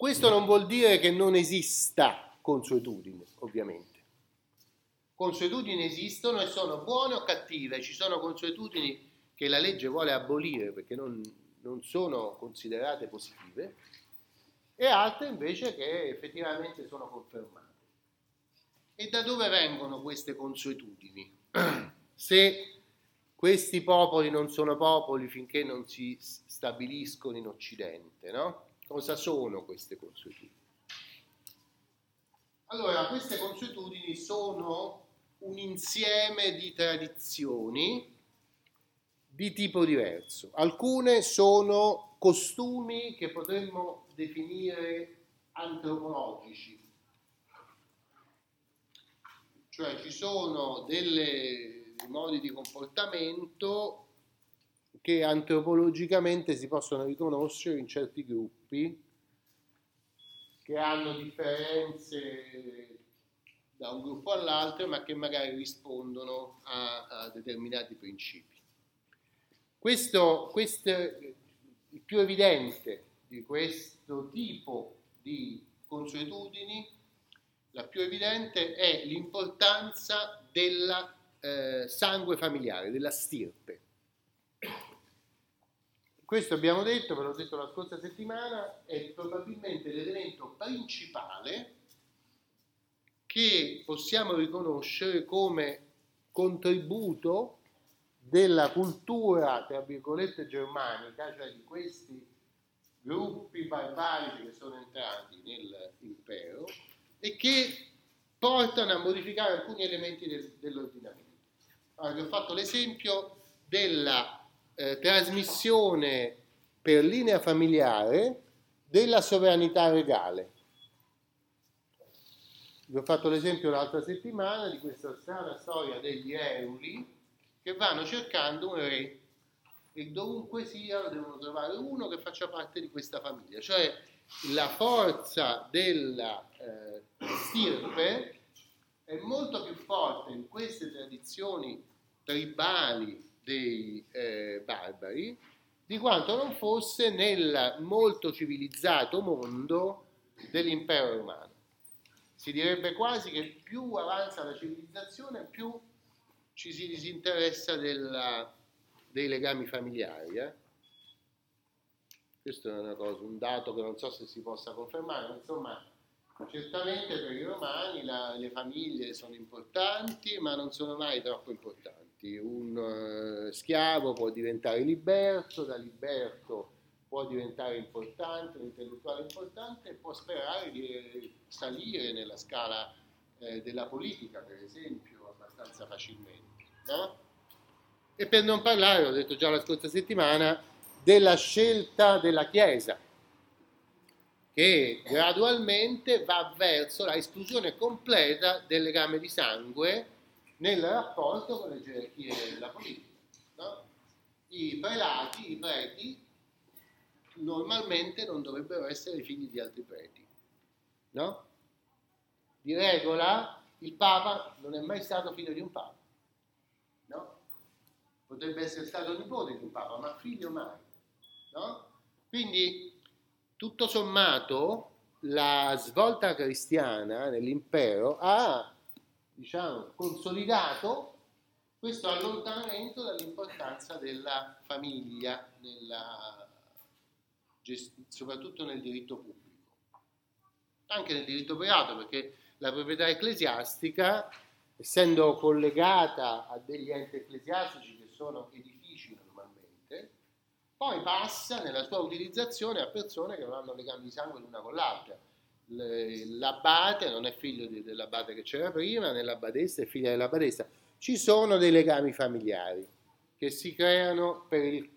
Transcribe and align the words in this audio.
Questo 0.00 0.30
non 0.30 0.46
vuol 0.46 0.64
dire 0.64 0.98
che 0.98 1.10
non 1.10 1.34
esista 1.34 2.34
consuetudine, 2.40 3.22
ovviamente. 3.40 3.98
Consuetudini 5.14 5.84
esistono 5.84 6.40
e 6.40 6.46
sono 6.46 6.78
buone 6.78 7.12
o 7.12 7.22
cattive, 7.22 7.82
ci 7.82 7.92
sono 7.92 8.18
consuetudini 8.18 9.10
che 9.34 9.46
la 9.46 9.58
legge 9.58 9.88
vuole 9.88 10.12
abolire 10.12 10.72
perché 10.72 10.94
non, 10.94 11.20
non 11.60 11.82
sono 11.82 12.34
considerate 12.38 13.08
positive 13.08 13.76
e 14.74 14.86
altre 14.86 15.28
invece 15.28 15.74
che 15.74 16.08
effettivamente 16.08 16.86
sono 16.88 17.06
confermate. 17.06 17.74
E 18.94 19.10
da 19.10 19.20
dove 19.20 19.50
vengono 19.50 20.00
queste 20.00 20.34
consuetudini? 20.34 21.30
Se 22.14 22.80
questi 23.36 23.82
popoli 23.82 24.30
non 24.30 24.50
sono 24.50 24.78
popoli 24.78 25.28
finché 25.28 25.62
non 25.62 25.86
si 25.86 26.16
stabiliscono 26.18 27.36
in 27.36 27.46
Occidente, 27.46 28.30
no? 28.32 28.68
Cosa 28.90 29.14
sono 29.14 29.64
queste 29.64 29.96
consuetudini? 29.96 30.50
Allora, 32.66 33.06
queste 33.06 33.38
consuetudini 33.38 34.16
sono 34.16 35.06
un 35.38 35.56
insieme 35.58 36.56
di 36.56 36.72
tradizioni 36.72 38.12
di 39.28 39.52
tipo 39.52 39.84
diverso. 39.84 40.50
Alcune 40.54 41.22
sono 41.22 42.16
costumi 42.18 43.14
che 43.14 43.30
potremmo 43.30 44.06
definire 44.16 45.18
antropologici, 45.52 46.84
cioè 49.68 50.00
ci 50.02 50.10
sono 50.10 50.84
dei 50.88 51.94
modi 52.08 52.40
di 52.40 52.50
comportamento 52.50 54.06
che 55.00 55.22
antropologicamente 55.24 56.56
si 56.56 56.68
possono 56.68 57.04
riconoscere 57.04 57.78
in 57.78 57.86
certi 57.86 58.24
gruppi 58.24 59.02
che 60.62 60.76
hanno 60.76 61.16
differenze 61.16 62.98
da 63.76 63.90
un 63.90 64.02
gruppo 64.02 64.32
all'altro 64.32 64.86
ma 64.86 65.02
che 65.02 65.14
magari 65.14 65.56
rispondono 65.56 66.60
a, 66.64 67.06
a 67.06 67.30
determinati 67.30 67.94
principi. 67.94 68.58
Questo, 69.78 70.48
questo, 70.52 70.90
il 70.90 72.00
più 72.04 72.18
evidente 72.18 73.04
di 73.26 73.42
questo 73.42 74.28
tipo 74.30 74.96
di 75.22 75.64
consuetudini, 75.86 76.86
la 77.72 77.84
più 77.84 78.02
evidente 78.02 78.74
è 78.74 79.04
l'importanza 79.06 80.44
del 80.52 81.14
eh, 81.40 81.88
sangue 81.88 82.36
familiare, 82.36 82.90
della 82.90 83.10
stirpe. 83.10 83.80
Questo 86.30 86.54
abbiamo 86.54 86.84
detto, 86.84 87.16
ve 87.16 87.24
l'ho 87.24 87.32
detto 87.32 87.56
la 87.56 87.68
scorsa 87.72 87.98
settimana, 87.98 88.84
è 88.86 89.00
probabilmente 89.06 89.90
l'elemento 89.90 90.54
principale 90.56 91.74
che 93.26 93.82
possiamo 93.84 94.34
riconoscere 94.34 95.24
come 95.24 95.86
contributo 96.30 97.58
della 98.16 98.70
cultura, 98.70 99.64
tra 99.66 99.80
virgolette, 99.80 100.46
germanica, 100.46 101.34
cioè 101.34 101.52
di 101.52 101.64
questi 101.64 102.24
gruppi 103.00 103.64
barbarici 103.64 104.44
che 104.44 104.52
sono 104.52 104.76
entrati 104.76 105.42
nell'impero 105.44 106.64
e 107.18 107.34
che 107.34 107.88
portano 108.38 108.92
a 108.92 108.98
modificare 108.98 109.54
alcuni 109.54 109.82
elementi 109.82 110.28
del, 110.28 110.52
dell'ordinamento. 110.60 111.38
Allora, 111.96 112.14
vi 112.14 112.20
ho 112.20 112.26
fatto 112.26 112.54
l'esempio 112.54 113.34
della 113.66 114.39
eh, 114.80 114.98
trasmissione 114.98 116.34
per 116.80 117.04
linea 117.04 117.38
familiare 117.38 118.40
della 118.88 119.20
sovranità 119.20 119.90
regale. 119.90 120.52
Vi 122.86 122.96
ho 122.96 123.02
fatto 123.02 123.28
l'esempio 123.28 123.68
l'altra 123.68 124.00
settimana 124.00 124.70
di 124.70 124.78
questa 124.78 125.14
strana 125.20 125.58
storia 125.58 126.00
degli 126.00 126.32
Euli, 126.32 127.06
che 127.62 127.74
vanno 127.74 128.06
cercando 128.06 128.70
un 128.70 128.76
re 128.76 129.18
e 129.92 130.06
dovunque 130.06 130.64
sia 130.64 131.08
devono 131.08 131.36
trovare 131.36 131.76
uno 131.76 132.08
che 132.08 132.18
faccia 132.18 132.48
parte 132.48 132.80
di 132.80 132.90
questa 132.90 133.20
famiglia, 133.20 133.60
cioè 133.60 133.92
la 134.54 134.68
forza 134.68 135.68
della 135.70 136.48
eh, 136.56 137.02
stirpe 137.48 138.40
è 139.04 139.18
molto 139.18 139.62
più 139.64 139.74
forte 139.74 140.32
in 140.32 140.48
queste 140.48 140.90
tradizioni 140.90 141.84
tribali 142.24 143.28
dei 143.42 144.04
eh, 144.12 144.62
barbari 144.64 145.36
di 145.90 145.98
quanto 145.98 146.36
non 146.36 146.54
fosse 146.54 147.10
nel 147.10 147.78
molto 147.80 148.32
civilizzato 148.32 149.20
mondo 149.20 150.04
dell'impero 150.50 151.16
romano. 151.16 151.50
Si 152.34 152.52
direbbe 152.52 152.92
quasi 152.92 153.30
che 153.30 153.60
più 153.62 153.94
avanza 153.94 154.44
la 154.44 154.54
civilizzazione, 154.54 155.48
più 155.50 155.78
ci 156.54 156.72
si 156.72 156.86
disinteressa 156.86 157.76
della, 157.76 158.54
dei 159.10 159.28
legami 159.28 159.66
familiari. 159.66 160.36
Eh? 160.36 160.52
Questo 162.40 162.90
è 162.90 162.96
cosa, 162.96 163.22
un 163.22 163.38
dato 163.38 163.74
che 163.74 163.82
non 163.82 163.98
so 163.98 164.10
se 164.10 164.26
si 164.26 164.40
possa 164.42 164.72
confermare, 164.72 165.28
ma 165.28 165.34
insomma, 165.34 165.84
certamente 166.50 167.18
per 167.18 167.32
i 167.32 167.42
romani 167.42 168.04
la, 168.04 168.36
le 168.36 168.50
famiglie 168.50 169.12
sono 169.12 169.34
importanti, 169.34 170.38
ma 170.38 170.54
non 170.54 170.72
sono 170.72 170.96
mai 170.96 171.20
troppo 171.20 171.50
importanti. 171.50 171.99
Un 172.22 172.76
uh, 173.48 173.50
schiavo 173.50 174.12
può 174.12 174.30
diventare 174.30 174.80
liberto, 174.80 175.64
da 175.64 175.76
liberto 175.76 176.72
può 177.08 177.26
diventare 177.26 177.76
importante, 177.76 178.58
un 178.58 178.66
intellettuale 178.66 179.22
importante 179.22 179.94
può 179.94 180.12
sperare 180.12 180.70
di 180.70 181.34
salire 181.48 182.12
nella 182.12 182.36
scala 182.36 182.94
eh, 183.38 183.62
della 183.62 183.86
politica, 183.86 184.40
per 184.40 184.62
esempio, 184.62 185.34
abbastanza 185.34 185.86
facilmente 185.86 186.50
no? 186.90 187.18
E 188.16 188.26
per 188.26 188.44
non 188.44 188.60
parlare, 188.60 189.06
ho 189.06 189.12
detto 189.12 189.36
già 189.36 189.48
la 189.48 189.60
scorsa 189.60 189.88
settimana, 189.88 190.62
della 191.02 191.36
scelta 191.36 192.18
della 192.18 192.48
Chiesa, 192.48 192.98
che 194.52 195.02
gradualmente 195.06 196.24
va 196.24 196.52
verso 196.56 197.06
la 197.06 197.14
esclusione 197.14 197.76
completa 197.76 198.62
del 198.66 198.82
legame 198.82 199.18
di 199.18 199.28
sangue 199.28 200.18
nel 200.60 200.80
rapporto 200.82 201.58
con 201.58 201.70
le 201.70 201.82
gerarchie 201.82 202.54
della 202.54 202.70
politica. 202.70 203.08
No? 203.56 203.84
I 204.48 204.78
prelati, 204.78 205.52
i 205.52 205.56
preti, 205.56 206.26
normalmente 207.34 208.24
non 208.24 208.42
dovrebbero 208.42 208.86
essere 208.86 209.22
figli 209.22 209.48
di 209.48 209.60
altri 209.60 209.82
preti. 209.82 210.26
No? 211.10 211.44
Di 212.62 212.74
regola 212.74 213.62
il 213.78 213.92
Papa 213.92 214.56
non 214.60 214.74
è 214.74 214.80
mai 214.80 215.02
stato 215.02 215.32
figlio 215.32 215.52
di 215.52 215.60
un 215.60 215.70
Papa 215.70 215.98
potrebbe 218.30 218.62
essere 218.62 218.86
stato 218.86 219.18
nipote 219.18 219.58
di 219.58 219.64
un 219.64 219.72
papa, 219.72 219.98
ma 219.98 220.16
figlio 220.16 220.50
mai. 220.50 220.70
No? 221.52 221.84
Quindi, 222.28 222.96
tutto 223.56 223.88
sommato, 223.88 224.90
la 225.22 225.74
svolta 225.76 226.36
cristiana 226.36 227.28
nell'impero 227.28 228.18
ha 228.20 228.72
diciamo, 229.40 229.92
consolidato 229.96 231.14
questo 231.78 232.10
allontanamento 232.10 233.02
dall'importanza 233.02 233.96
della 233.96 234.58
famiglia, 234.66 235.48
nella, 235.60 236.46
soprattutto 238.08 238.66
nel 238.66 238.82
diritto 238.82 239.16
pubblico, 239.16 240.00
anche 240.88 241.14
nel 241.14 241.24
diritto 241.24 241.56
privato, 241.56 241.96
perché 241.96 242.36
la 242.58 242.70
proprietà 242.70 243.08
ecclesiastica, 243.08 244.30
essendo 244.76 245.36
collegata 245.36 246.46
a 246.46 246.58
degli 246.58 246.90
enti 246.90 247.16
ecclesiastici 247.16 248.10
sono 248.12 248.50
edifici 248.52 249.18
normalmente, 249.24 250.10
poi 250.76 251.00
passa 251.00 251.62
nella 251.62 251.84
sua 251.84 252.00
utilizzazione 252.00 252.82
a 252.82 252.88
persone 252.88 253.36
che 253.36 253.44
non 253.44 253.54
hanno 253.54 253.72
legami 253.72 254.04
di 254.04 254.10
sangue 254.10 254.40
l'una 254.40 254.60
con 254.60 254.74
l'altra. 254.74 255.18
L'abate 255.72 257.08
non 257.10 257.26
è 257.26 257.32
figlio 257.32 257.68
dell'abate 257.68 258.34
che 258.34 258.42
c'era 258.42 258.70
prima, 258.70 259.12
né 259.12 259.22
l'abbadessa 259.22 259.82
è 259.82 259.86
figlia 259.86 260.10
dell'abbadessa. 260.10 260.68
Ci 260.98 261.16
sono 261.16 261.56
dei 261.56 261.70
legami 261.70 262.12
familiari 262.12 262.86
che 263.36 263.50
si 263.50 263.74
creano 263.74 264.46
per 264.48 264.64
il, 264.64 264.90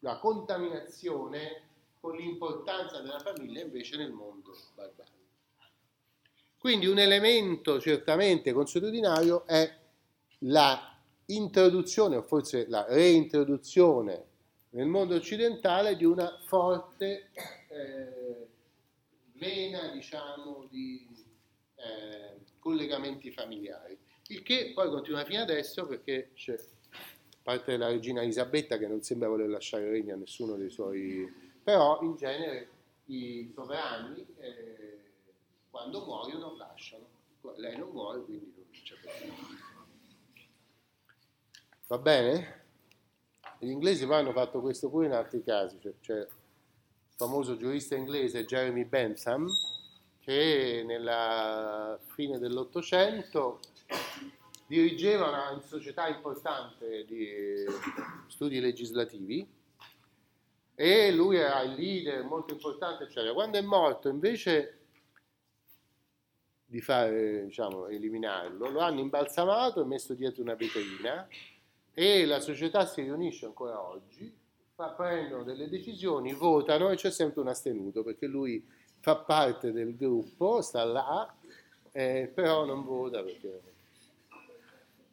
la 0.00 0.18
contaminazione 0.18 1.62
con 2.00 2.16
l'importanza 2.16 3.00
della 3.00 3.20
famiglia 3.20 3.62
invece 3.62 3.96
nel 3.96 4.12
mondo 4.12 4.56
barbarico. 4.74 5.14
Quindi 6.58 6.86
un 6.86 6.98
elemento 6.98 7.80
certamente 7.80 8.52
consuetudinario 8.52 9.46
è 9.46 9.72
la 10.40 10.98
introduzione 11.26 12.16
o 12.16 12.22
forse 12.22 12.66
la 12.68 12.84
reintroduzione 12.88 14.24
nel 14.70 14.86
mondo 14.86 15.14
occidentale 15.14 15.96
di 15.96 16.04
una 16.04 16.38
forte 16.44 17.30
eh, 17.68 18.45
vena 19.38 19.88
diciamo, 19.88 20.66
di 20.70 21.06
eh, 21.76 22.40
collegamenti 22.58 23.30
familiari. 23.30 23.98
Il 24.28 24.42
che 24.42 24.72
poi 24.74 24.88
continua 24.88 25.24
fino 25.24 25.42
adesso 25.42 25.86
perché 25.86 26.30
c'è 26.34 26.56
parte 27.42 27.72
della 27.72 27.88
regina 27.88 28.22
Elisabetta 28.22 28.76
che 28.76 28.88
non 28.88 29.02
sembra 29.02 29.28
voler 29.28 29.48
lasciare 29.48 29.88
regno 29.88 30.14
a 30.14 30.16
nessuno 30.16 30.56
dei 30.56 30.70
suoi, 30.70 31.32
però 31.62 32.00
in 32.02 32.16
genere 32.16 32.68
i 33.06 33.50
sovrani 33.54 34.26
eh, 34.38 35.00
quando 35.70 36.04
muoiono 36.04 36.56
lasciano. 36.56 37.14
Lei 37.58 37.76
non 37.76 37.90
muore, 37.90 38.22
quindi 38.22 38.52
non 38.56 38.64
c'è 38.72 38.96
problema. 39.00 39.34
Va 41.86 41.98
bene? 41.98 42.64
Gli 43.60 43.70
inglesi 43.70 44.04
poi 44.04 44.16
hanno 44.16 44.32
fatto 44.32 44.60
questo 44.60 44.90
pure 44.90 45.06
in 45.06 45.12
altri 45.12 45.44
casi, 45.44 45.78
cioè, 45.80 45.94
cioè 46.00 46.26
famoso 47.16 47.56
giurista 47.56 47.96
inglese 47.96 48.44
Jeremy 48.44 48.84
Bentham 48.84 49.48
che 50.20 50.84
nella 50.86 51.98
fine 52.14 52.38
dell'Ottocento 52.38 53.60
dirigeva 54.66 55.28
una 55.28 55.62
società 55.64 56.08
importante 56.08 57.04
di 57.06 57.64
studi 58.26 58.60
legislativi 58.60 59.48
e 60.74 61.12
lui 61.12 61.36
era 61.36 61.62
il 61.62 61.72
leader 61.72 62.22
molto 62.24 62.52
importante, 62.52 63.04
eccetera. 63.04 63.32
Quando 63.32 63.56
è 63.56 63.62
morto, 63.62 64.10
invece 64.10 64.80
di 66.66 66.82
fare, 66.82 67.44
diciamo, 67.44 67.86
eliminarlo, 67.86 68.68
lo 68.68 68.80
hanno 68.80 69.00
imbalsamato 69.00 69.80
e 69.80 69.86
messo 69.86 70.12
dietro 70.12 70.42
una 70.42 70.54
vetrina 70.54 71.26
e 71.94 72.26
la 72.26 72.40
società 72.40 72.84
si 72.84 73.00
riunisce 73.00 73.46
ancora 73.46 73.80
oggi, 73.80 74.30
prendono 74.94 75.42
delle 75.42 75.68
decisioni, 75.68 76.34
votano 76.34 76.90
e 76.90 76.96
c'è 76.96 77.10
sempre 77.10 77.40
un 77.40 77.48
astenuto 77.48 78.02
perché 78.02 78.26
lui 78.26 78.62
fa 79.00 79.16
parte 79.16 79.72
del 79.72 79.96
gruppo, 79.96 80.60
sta 80.60 80.84
là, 80.84 81.34
eh, 81.92 82.30
però 82.32 82.64
non 82.64 82.84
vota 82.84 83.22
perché... 83.22 83.74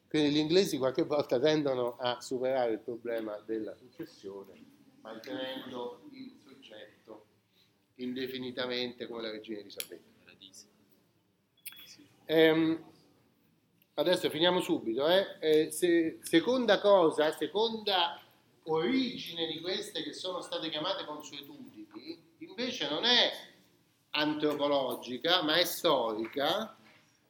Quindi 0.09 0.31
gli 0.31 0.37
inglesi 0.37 0.77
qualche 0.77 1.03
volta 1.03 1.39
tendono 1.39 1.95
a 1.97 2.19
superare 2.21 2.73
il 2.73 2.79
problema 2.79 3.39
della 3.45 3.73
successione 3.73 4.71
mantenendo 5.01 6.01
il 6.11 6.31
soggetto 6.43 7.25
indefinitamente 7.95 9.07
come 9.07 9.23
la 9.23 9.31
regina 9.31 9.59
Elisabetta. 9.59 10.11
Ehm, 12.25 12.83
adesso 13.95 14.29
finiamo 14.29 14.61
subito. 14.61 15.07
Eh? 15.07 15.25
Eh, 15.39 15.71
se, 15.71 16.19
seconda 16.21 16.79
cosa, 16.79 17.31
seconda 17.31 18.22
origine 18.65 19.47
di 19.47 19.59
queste 19.61 20.03
che 20.03 20.13
sono 20.13 20.41
state 20.41 20.69
chiamate 20.69 21.05
consuetudini, 21.05 22.35
invece 22.39 22.89
non 22.89 23.03
è 23.03 23.31
antropologica, 24.11 25.41
ma 25.41 25.55
è 25.55 25.63
storica, 25.63 26.75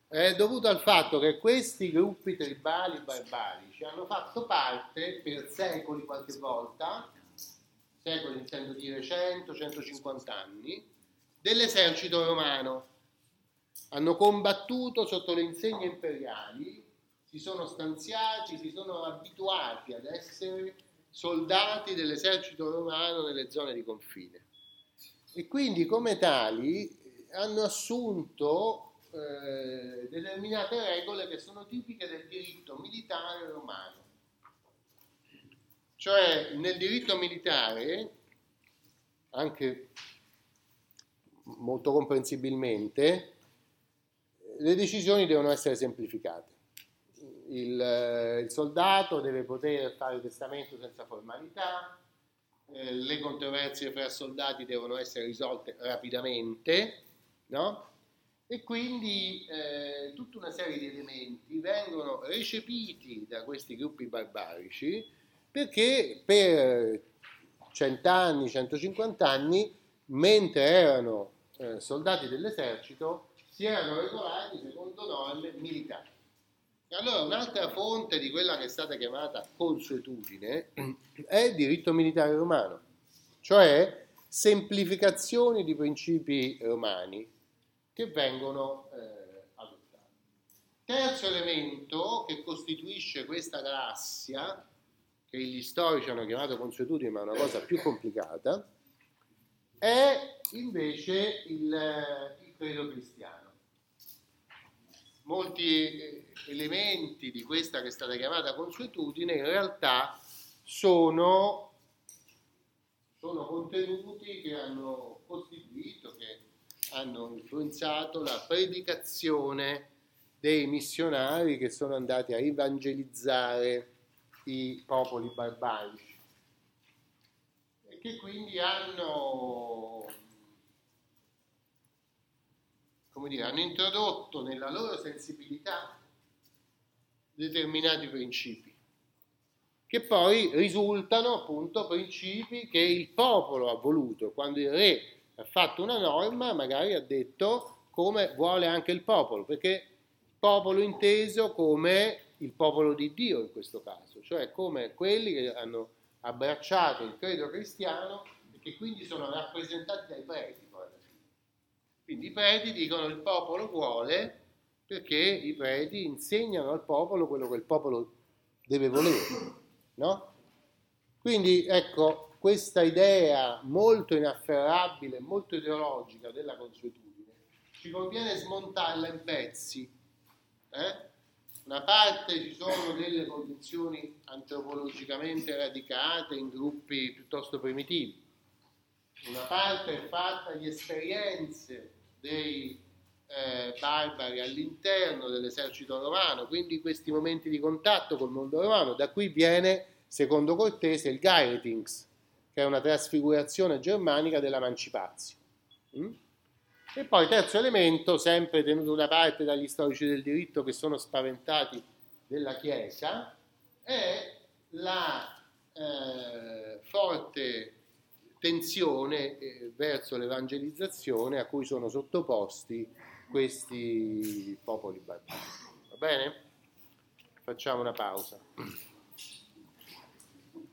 è 0.07 0.35
dovuta 0.35 0.69
al 0.69 0.81
fatto 0.81 1.19
che 1.19 1.39
questi 1.39 1.91
gruppi 1.91 2.35
tribali 2.35 2.99
barbarici 2.99 3.83
hanno 3.83 4.05
fatto 4.05 4.45
parte 4.45 5.21
per 5.23 5.49
secoli 5.49 6.05
qualche 6.05 6.37
volta 6.37 7.11
secoli 8.03 8.39
intendo 8.39 8.73
dire 8.73 8.99
100-150 8.99 10.29
anni, 10.29 10.85
dell'esercito 11.39 12.25
romano. 12.25 12.87
Hanno 13.89 14.17
combattuto 14.17 15.05
sotto 15.05 15.33
le 15.33 15.41
insegne 15.41 15.85
imperiali, 15.85 16.83
si 17.23 17.39
sono 17.39 17.65
stanziati, 17.65 18.57
si 18.57 18.71
sono 18.71 19.03
abituati 19.03 19.93
ad 19.93 20.05
essere 20.05 20.75
soldati 21.13 21.93
dell'esercito 21.93 22.69
romano 22.69 23.23
nelle 23.27 23.49
zone 23.49 23.73
di 23.73 23.83
confine. 23.83 24.47
E 25.33 25.47
quindi 25.47 25.85
come 25.85 26.17
tali 26.17 26.89
hanno 27.31 27.61
assunto 27.61 28.95
eh, 29.11 30.09
determinate 30.09 30.83
regole 30.83 31.27
che 31.27 31.39
sono 31.39 31.65
tipiche 31.65 32.07
del 32.07 32.27
diritto 32.27 32.77
militare 32.77 33.47
romano 33.47 34.01
cioè 36.03 36.53
nel 36.55 36.77
diritto 36.77 37.17
militare, 37.17 38.11
anche 39.29 39.91
molto 41.43 41.93
comprensibilmente, 41.93 43.35
le 44.57 44.75
decisioni 44.75 45.25
devono 45.25 45.49
essere 45.49 45.75
semplificate. 45.75 46.52
Il, 47.53 48.39
il 48.43 48.51
soldato 48.51 49.21
deve 49.21 49.43
poter 49.43 49.95
fare 49.95 50.19
testamento 50.21 50.77
senza 50.77 51.05
formalità, 51.05 51.99
eh, 52.71 52.93
le 52.93 53.19
controversie 53.19 53.91
fra 53.91 54.09
soldati 54.09 54.65
devono 54.65 54.97
essere 54.97 55.25
risolte 55.25 55.75
rapidamente, 55.79 57.03
no? 57.47 57.91
E 58.47 58.63
quindi 58.63 59.45
eh, 59.47 60.13
tutta 60.13 60.37
una 60.37 60.51
serie 60.51 60.77
di 60.77 60.87
elementi 60.87 61.59
vengono 61.59 62.21
recepiti 62.23 63.25
da 63.27 63.43
questi 63.43 63.75
gruppi 63.75 64.05
barbarici 64.05 65.05
perché 65.49 66.21
per 66.25 66.99
cent'anni, 67.71 68.49
150 68.49 69.29
anni, 69.29 69.71
mentre 70.05 70.61
erano 70.61 71.31
eh, 71.57 71.79
soldati 71.79 72.27
dell'esercito, 72.27 73.29
si 73.49 73.65
erano 73.65 74.01
regolati 74.01 74.59
secondo 74.59 75.05
norme 75.05 75.51
militari. 75.57 76.09
Allora 76.93 77.21
un'altra 77.21 77.69
fonte 77.69 78.19
di 78.19 78.29
quella 78.29 78.57
che 78.57 78.65
è 78.65 78.69
stata 78.69 78.95
chiamata 78.97 79.47
consuetudine 79.57 80.73
è 81.25 81.39
il 81.39 81.55
diritto 81.55 81.91
militare 81.91 82.35
romano, 82.35 82.81
cioè 83.39 84.05
semplificazioni 84.27 85.63
di 85.63 85.75
principi 85.75 86.59
romani 86.61 87.27
che 87.91 88.07
vengono 88.07 88.91
eh, 88.93 89.47
adottati. 89.55 90.13
Terzo 90.85 91.25
elemento 91.25 92.25
che 92.27 92.43
costituisce 92.43 93.25
questa 93.25 93.61
galassia 93.61 94.63
che 95.25 95.37
gli 95.39 95.63
storici 95.63 96.11
hanno 96.11 96.27
chiamato 96.27 96.57
consuetudine, 96.57 97.09
ma 97.09 97.21
è 97.21 97.23
una 97.23 97.35
cosa 97.35 97.59
più 97.61 97.81
complicata, 97.81 98.67
è 99.79 100.39
invece 100.51 101.43
il, 101.47 101.73
il 102.43 102.53
credo 102.55 102.87
cristiano. 102.89 103.42
Molti 105.23 105.99
eh, 105.99 106.25
elementi 106.47 107.31
di 107.31 107.43
questa 107.43 107.81
che 107.81 107.87
è 107.87 107.91
stata 107.91 108.15
chiamata 108.15 108.55
consuetudine 108.55 109.33
in 109.33 109.45
realtà 109.45 110.19
sono, 110.63 111.71
sono 113.19 113.45
contenuti 113.45 114.41
che 114.41 114.55
hanno 114.55 115.21
costituito, 115.25 116.15
che 116.15 116.51
hanno 116.91 117.35
influenzato 117.35 118.21
la 118.21 118.43
predicazione 118.47 119.89
dei 120.39 120.67
missionari 120.67 121.57
che 121.57 121.69
sono 121.69 121.95
andati 121.95 122.33
a 122.33 122.37
evangelizzare 122.37 123.91
i 124.45 124.83
popoli 124.85 125.31
barbarici. 125.33 126.19
E 127.87 127.97
che 127.97 128.17
quindi 128.17 128.59
hanno, 128.59 130.05
come 133.13 133.29
dire, 133.29 133.43
hanno 133.43 133.61
introdotto 133.61 134.43
nella 134.43 134.69
loro 134.69 134.97
sensibilità 134.97 135.97
determinati 137.33 138.07
principi 138.09 138.73
che 139.93 140.01
poi 140.01 140.49
risultano 140.55 141.35
appunto 141.35 141.85
principi 141.85 142.67
che 142.67 142.79
il 142.79 143.09
popolo 143.09 143.69
ha 143.69 143.79
voluto. 143.79 144.31
Quando 144.31 144.59
il 144.59 144.71
re 144.71 145.01
ha 145.35 145.43
fatto 145.43 145.83
una 145.83 145.99
norma, 145.99 146.51
magari 146.51 146.95
ha 146.95 146.99
detto 146.99 147.89
come 147.91 148.33
vuole 148.33 148.65
anche 148.65 148.91
il 148.91 149.03
popolo, 149.03 149.45
perché 149.45 149.69
il 149.69 150.37
popolo 150.39 150.81
inteso 150.81 151.51
come 151.51 152.17
il 152.37 152.53
popolo 152.53 152.95
di 152.95 153.13
Dio 153.13 153.41
in 153.41 153.51
questo 153.51 153.83
caso, 153.83 154.19
cioè 154.23 154.51
come 154.51 154.95
quelli 154.95 155.31
che 155.31 155.53
hanno 155.53 155.89
abbracciato 156.21 157.03
il 157.03 157.15
credo 157.19 157.51
cristiano 157.51 158.23
e 158.51 158.57
che 158.57 158.75
quindi 158.77 159.05
sono 159.05 159.29
rappresentati 159.29 160.07
dai 160.11 160.23
preti. 160.23 160.62
Quindi 162.03 162.27
i 162.27 162.31
preti 162.31 162.73
dicono 162.73 163.05
il 163.05 163.17
popolo 163.17 163.69
vuole 163.69 164.41
perché 164.85 165.17
i 165.17 165.53
preti 165.53 166.03
insegnano 166.03 166.71
al 166.71 166.83
popolo 166.83 167.27
quello 167.27 167.49
che 167.49 167.55
il 167.55 167.63
popolo 167.63 168.13
deve 168.65 168.89
volere, 168.89 169.55
no? 169.95 170.33
Quindi 171.19 171.65
ecco, 171.65 172.35
questa 172.39 172.81
idea 172.81 173.61
molto 173.63 174.15
inafferrabile, 174.15 175.19
molto 175.21 175.55
ideologica 175.55 176.31
della 176.31 176.57
consuetudine, 176.57 177.31
ci 177.71 177.89
conviene 177.89 178.35
smontarla 178.35 179.07
in 179.07 179.23
pezzi, 179.23 179.89
eh? 180.69 181.11
una 181.63 181.81
parte 181.83 182.41
ci 182.41 182.53
sono 182.53 182.93
delle 182.93 183.25
condizioni 183.25 184.19
antropologicamente 184.25 185.55
radicate 185.55 186.35
in 186.35 186.49
gruppi 186.49 187.13
piuttosto 187.13 187.59
primitivi, 187.59 188.21
una 189.27 189.45
parte 189.45 190.03
è 190.03 190.07
fatta 190.09 190.53
di 190.53 190.67
esperienze 190.67 191.92
dei 192.23 192.79
eh, 193.27 193.75
barbari 193.81 194.39
all'interno 194.39 195.27
dell'esercito 195.27 195.99
romano, 195.99 196.47
quindi 196.47 196.79
questi 196.79 197.11
momenti 197.11 197.49
di 197.49 197.59
contatto 197.59 198.15
col 198.15 198.31
mondo 198.31 198.61
romano, 198.61 198.93
da 198.93 199.09
qui 199.09 199.27
viene, 199.27 199.85
secondo 200.07 200.55
Cortese, 200.55 201.09
il 201.09 201.19
Gairetings, 201.19 202.07
che 202.53 202.61
è 202.61 202.65
una 202.65 202.79
trasfigurazione 202.79 203.79
germanica 203.79 204.39
dell'emancipazio. 204.39 205.35
Mm? 205.97 206.13
E 206.95 207.03
poi 207.03 207.27
terzo 207.27 207.57
elemento, 207.57 208.17
sempre 208.17 208.63
tenuto 208.63 208.95
da 208.95 209.09
parte 209.09 209.43
dagli 209.43 209.67
storici 209.67 210.05
del 210.05 210.23
diritto 210.23 210.63
che 210.63 210.71
sono 210.71 210.97
spaventati 210.97 211.83
della 212.25 212.55
Chiesa, 212.55 213.35
è 213.81 214.37
la 214.69 215.43
eh, 215.73 216.79
forte 216.83 217.73
tensione 218.43 219.37
eh, 219.37 219.71
verso 219.73 220.17
l'evangelizzazione 220.17 221.39
a 221.39 221.45
cui 221.45 221.63
sono 221.63 221.87
sottoposti 221.87 222.85
questi 223.31 224.57
popoli 224.61 224.99
barbari. 224.99 225.39
Va 225.91 225.95
bene? 225.97 226.41
Facciamo 227.41 227.79
una 227.79 227.93
pausa. 227.93 228.37